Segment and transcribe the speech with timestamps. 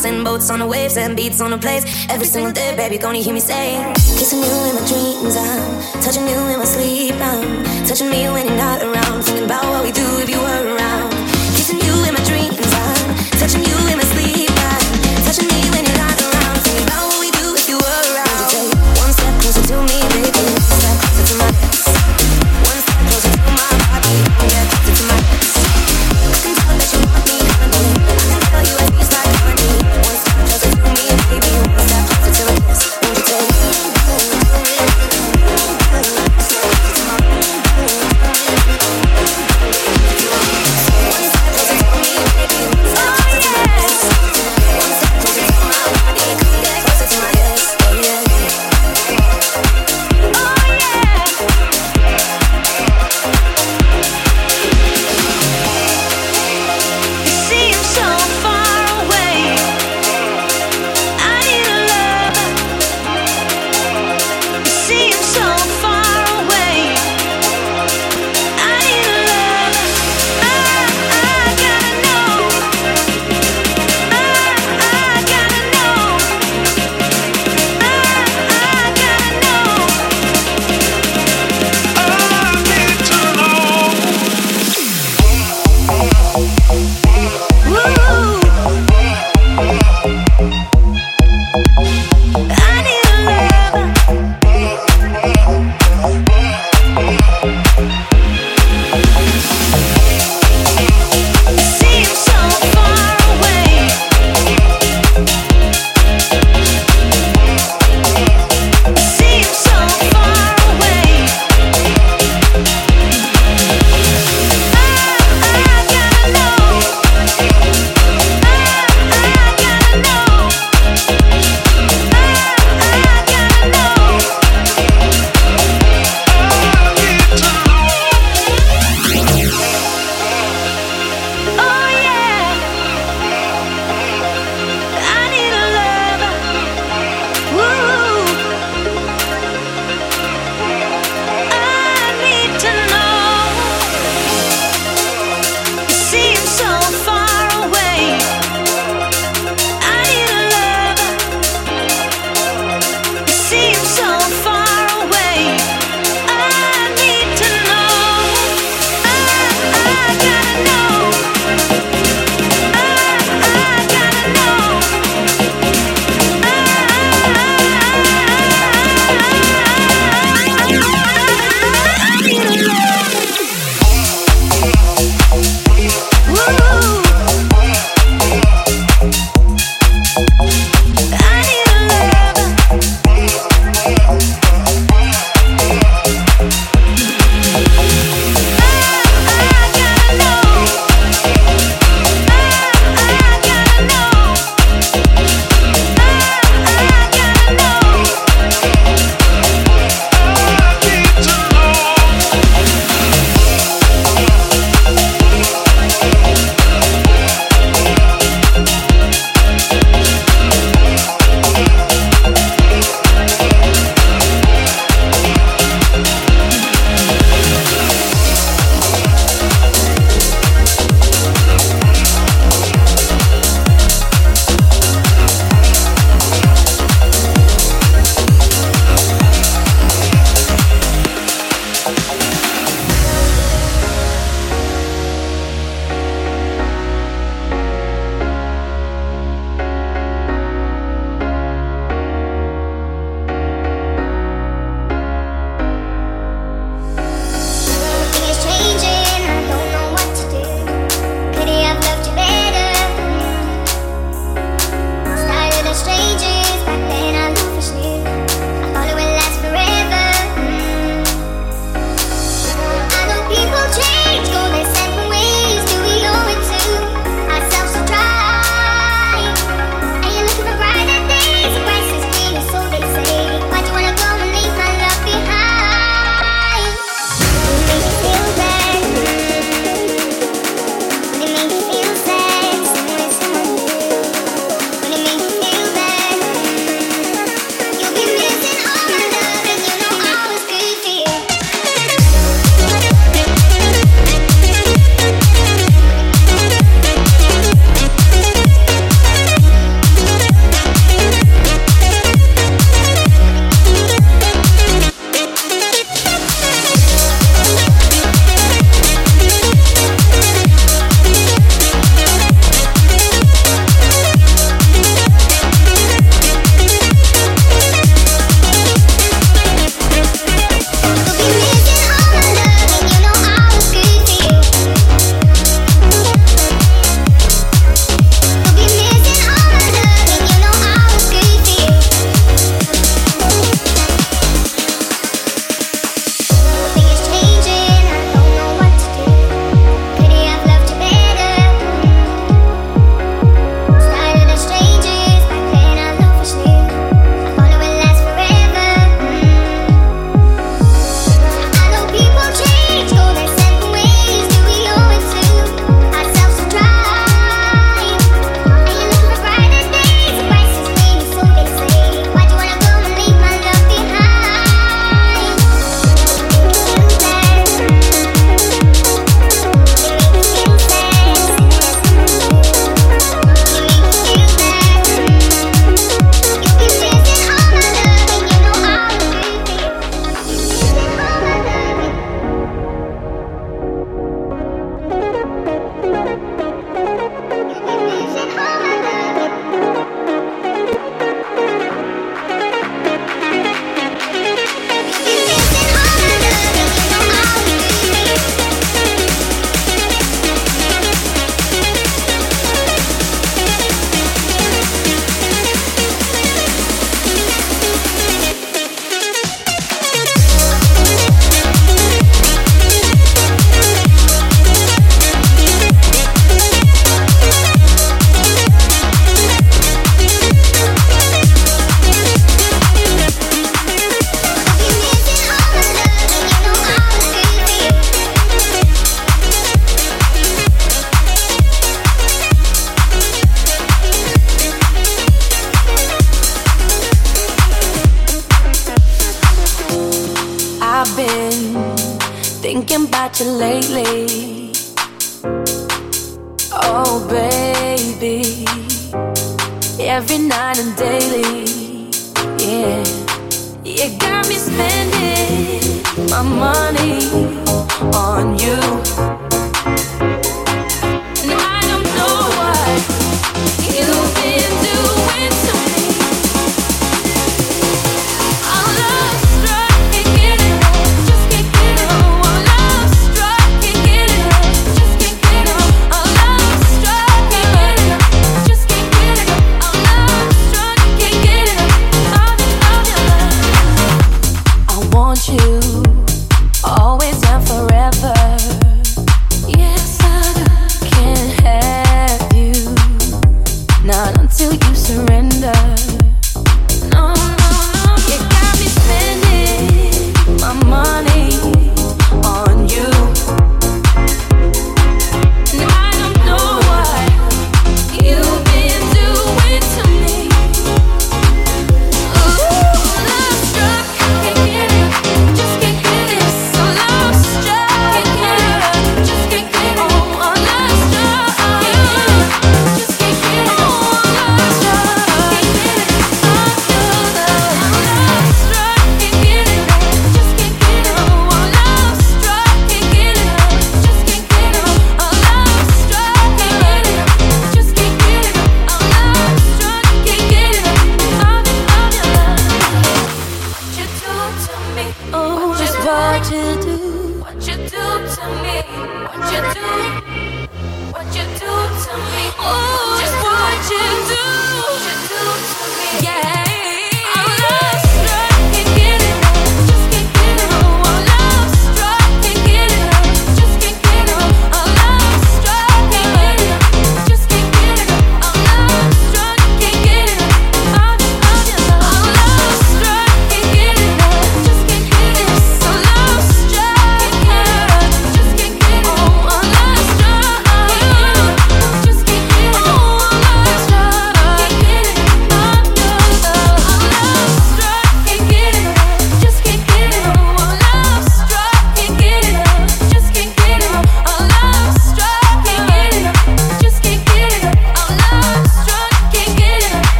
[0.00, 1.84] rocks and boats on the waves and beats on the place.
[2.08, 6.26] Every single day, baby, gonna hear me say, Kissing you in my dreams, I'm touching
[6.26, 7.14] you in my sleep.
[7.14, 9.22] I'm touching me when you're not around.
[9.22, 10.79] Thinking about what we do if you were around.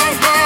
[0.00, 0.39] bang, bang.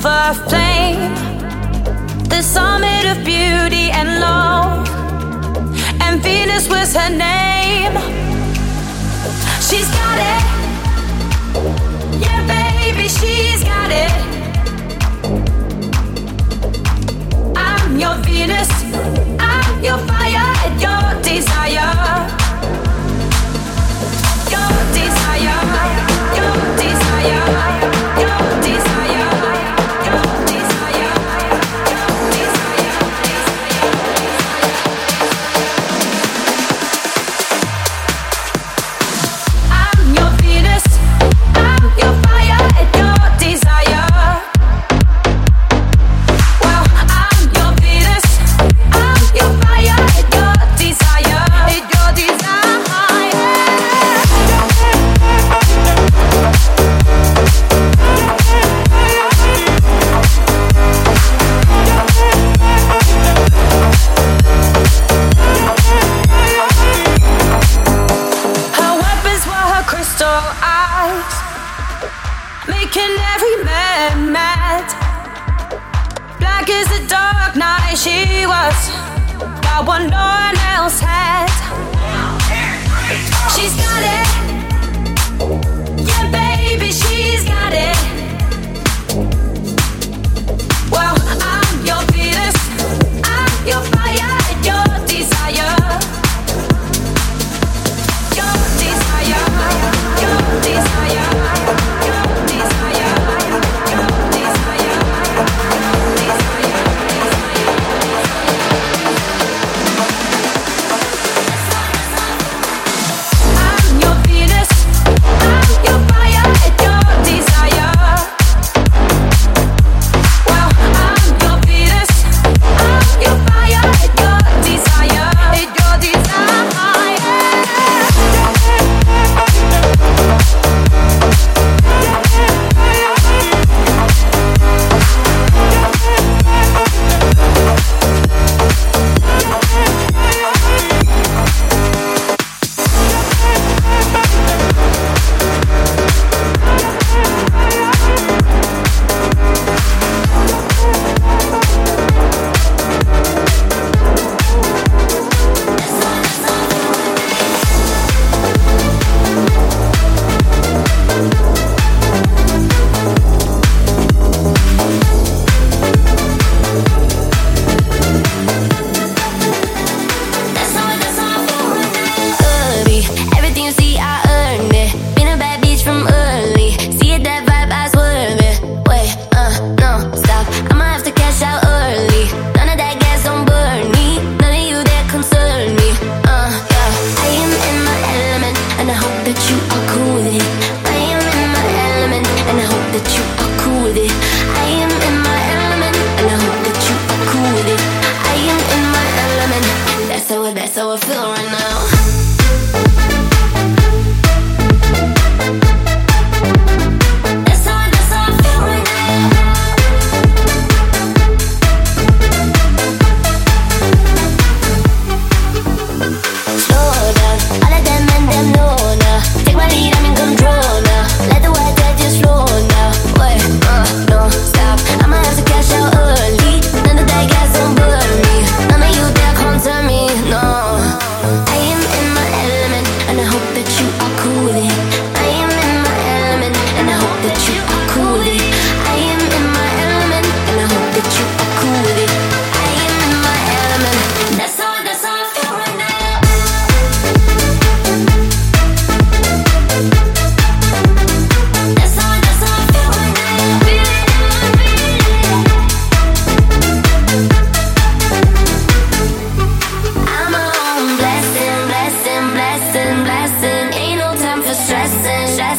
[0.00, 1.14] silver flame,
[2.28, 4.88] the summit of beauty and love.
[6.02, 7.92] And Venus was her name.
[9.60, 10.42] She's got it.
[12.24, 14.12] Yeah, baby, she's got it.
[17.56, 18.70] I'm your Venus.
[19.38, 21.92] I'm your fire, and your desire.
[24.54, 25.60] Your desire,
[26.36, 27.89] your desire.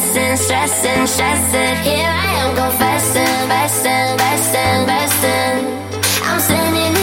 [0.02, 1.76] stressing, stressing, stressing.
[1.84, 6.24] Here I am confessing, besting, besting, besting.
[6.24, 7.01] I'm sending.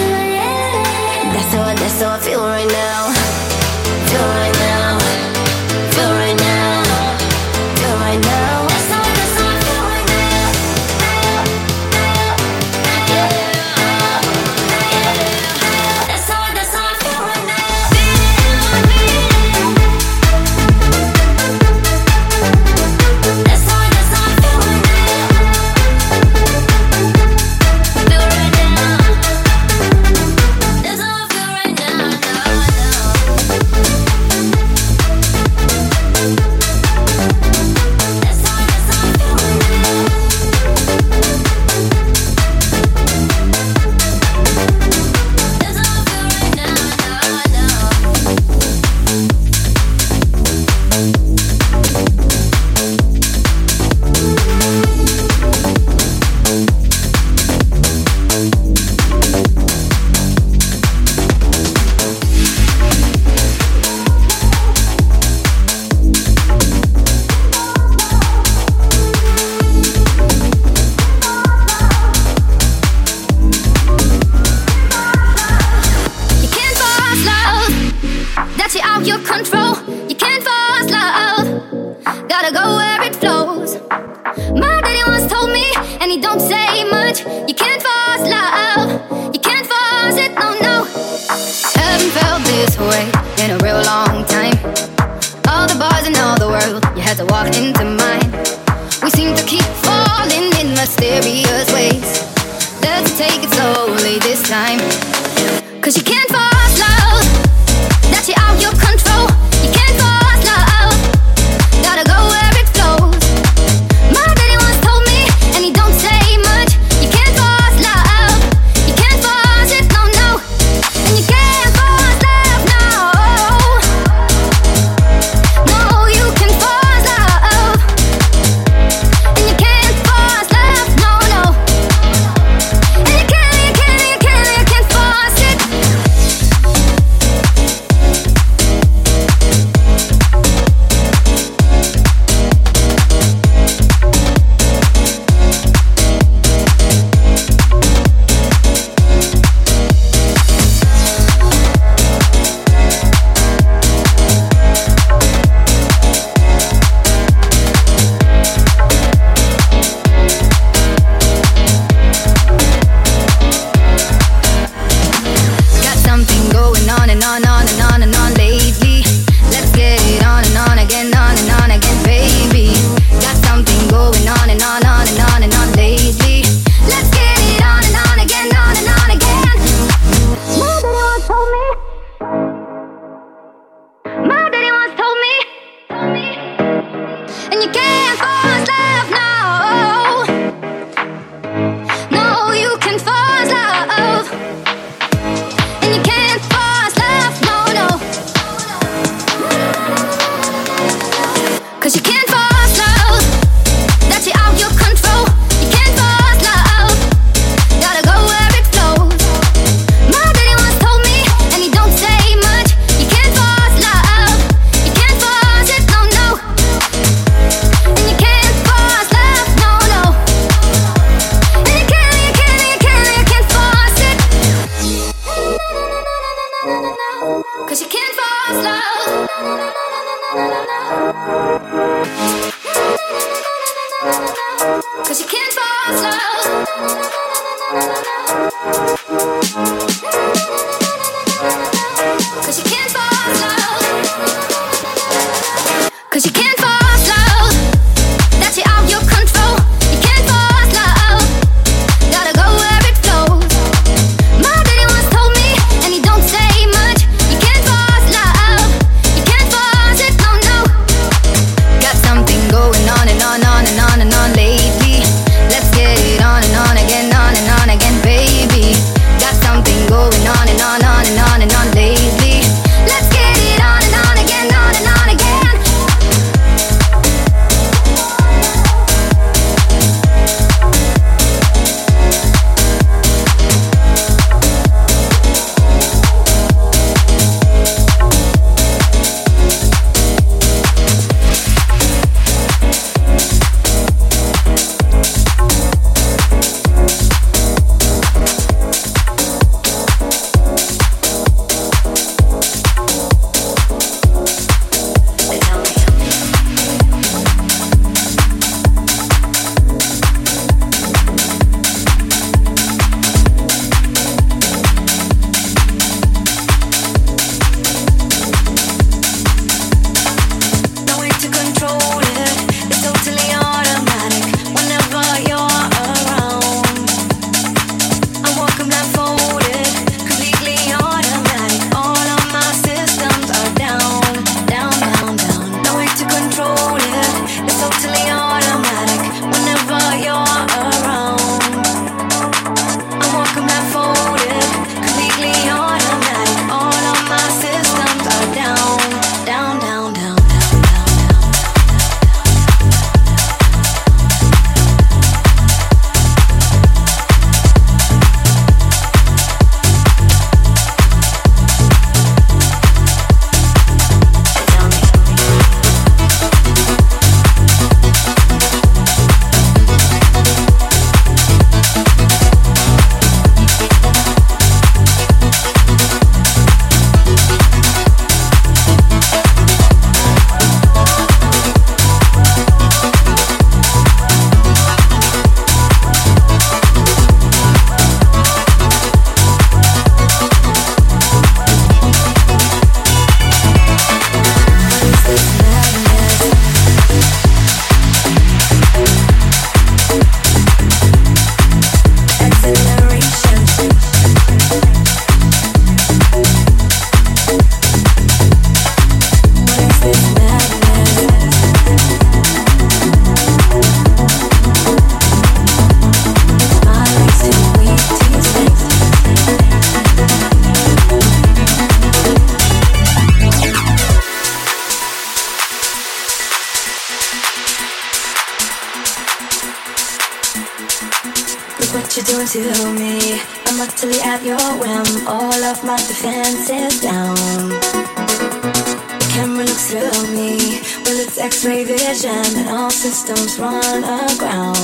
[442.79, 444.57] Systems run aground.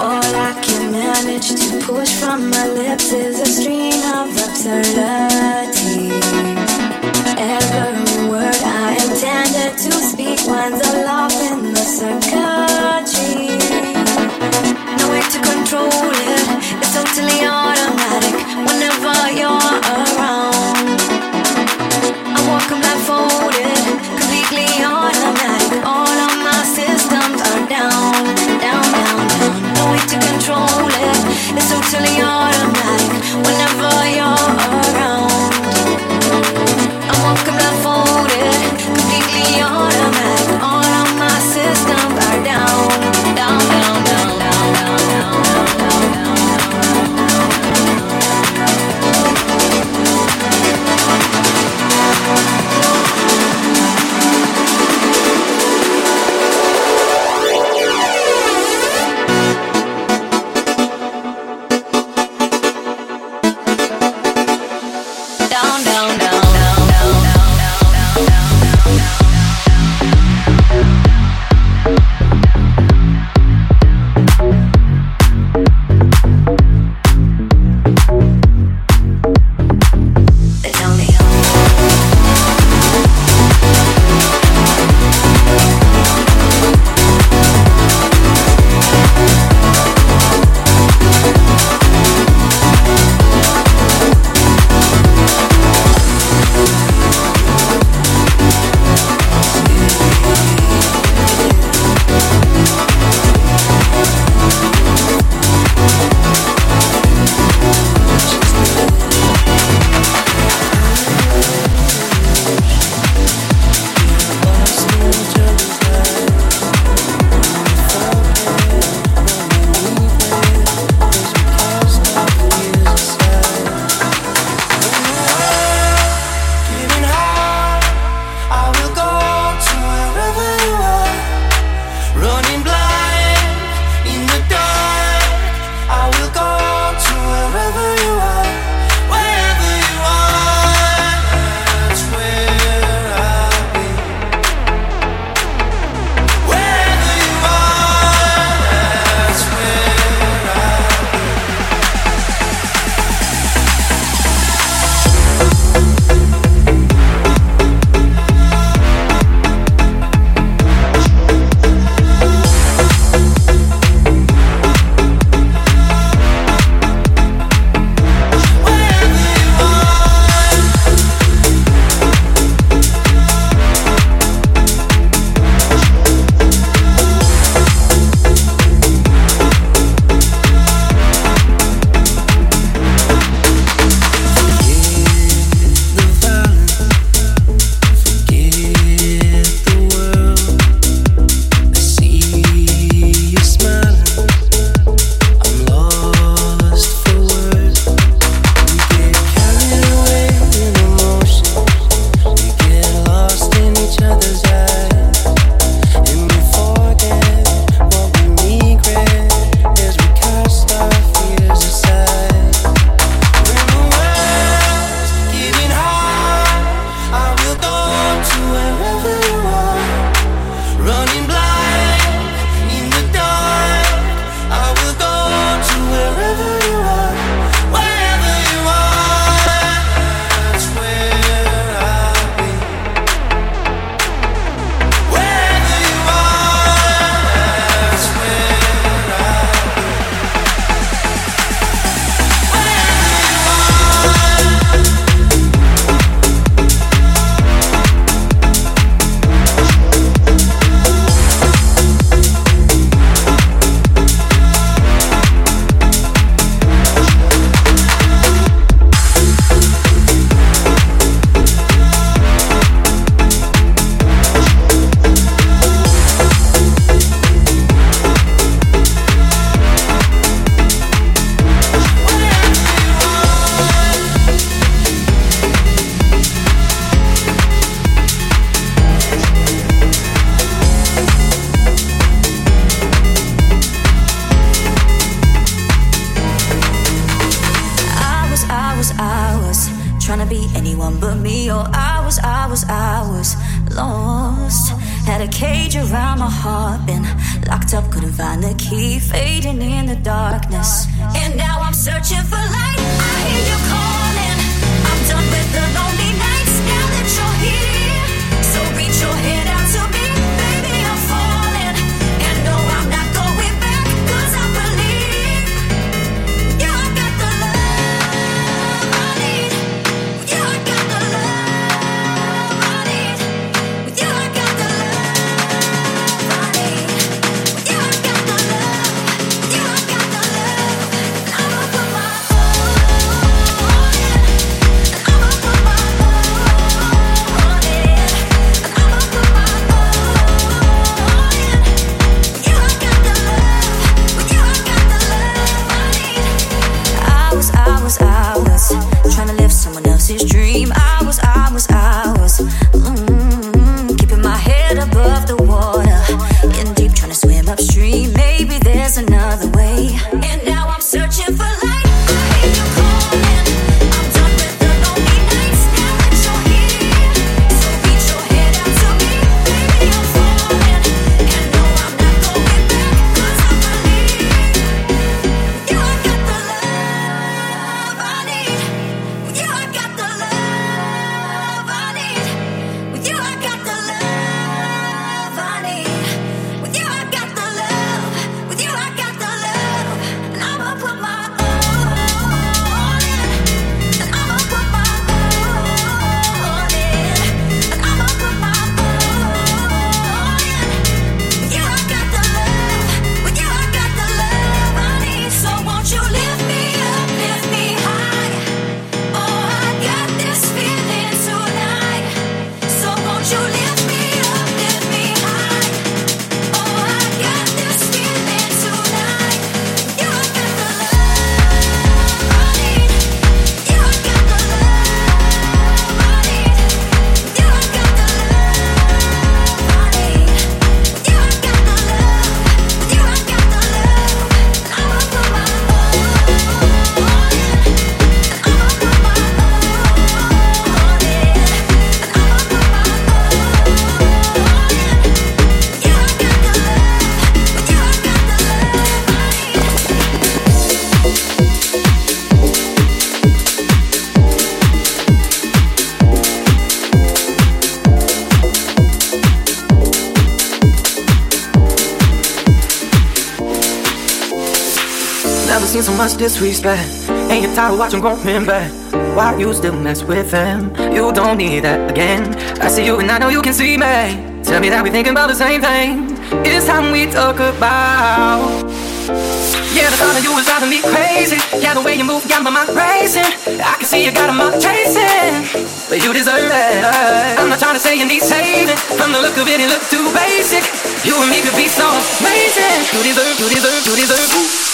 [0.00, 6.10] All I can manage to push from my lips is a stream of absurdity.
[7.36, 13.58] Every word I intended to speak winds aloft in the circuitry.
[14.98, 16.46] No way to control it,
[16.80, 20.98] it's totally automatic whenever you're around.
[22.34, 25.84] I walk blindfolded, completely automatic.
[25.84, 28.12] All of my systems are down,
[28.64, 29.52] down, down, down.
[29.76, 31.18] No way to control it.
[31.58, 32.16] It's totally
[466.22, 467.10] disrespect.
[467.34, 468.70] ain't you tired of watching grown men back.
[469.18, 470.70] Why you still mess with them?
[470.94, 472.22] You don't need that again.
[472.62, 473.98] I see you and I know you can see me.
[474.46, 476.14] Tell me that we thinking about the same thing.
[476.46, 478.38] It's time we talk about.
[479.74, 481.42] Yeah, the thought of you is driving me crazy.
[481.58, 483.26] Yeah, the way you move got my mind racing.
[483.58, 485.42] I can see you got a mind chasing,
[485.90, 486.86] but you deserve it.
[487.34, 488.78] I'm not trying to say you need saving.
[488.94, 490.62] From the look of it, it looks too basic.
[491.02, 491.90] You and me could be so
[492.22, 492.78] amazing.
[492.94, 494.30] You deserve, you deserve, you deserve.
[494.38, 494.71] Ooh.